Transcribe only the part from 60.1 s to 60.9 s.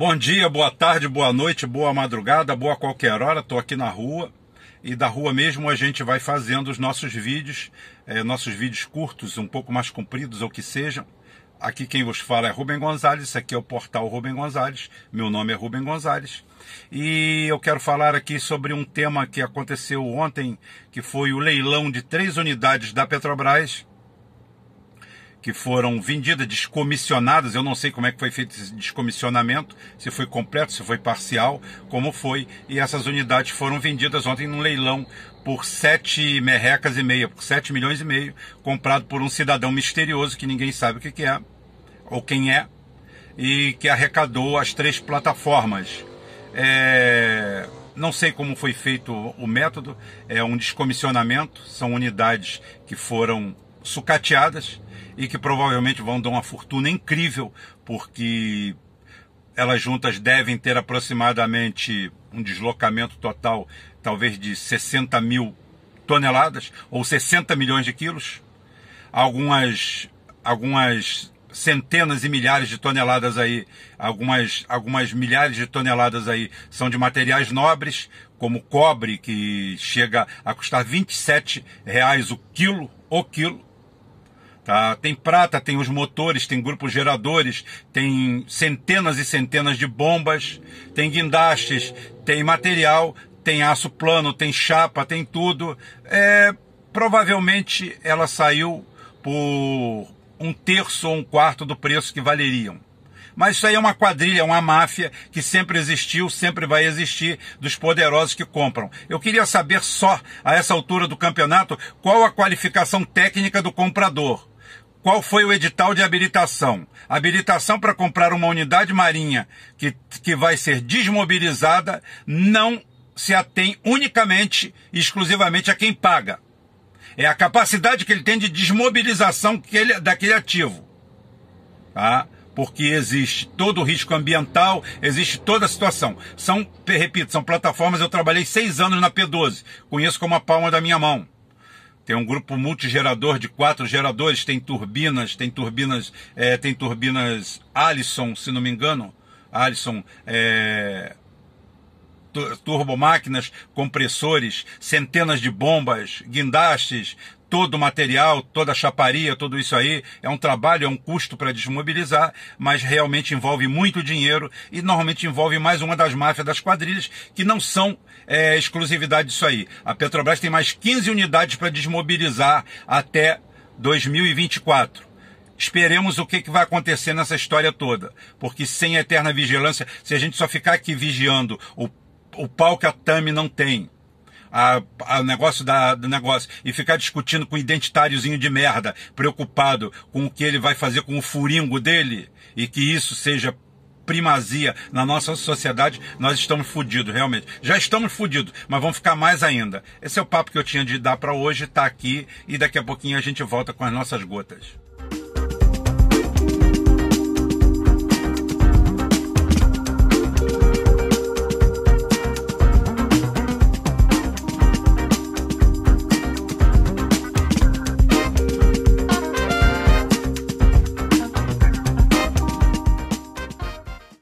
devem ter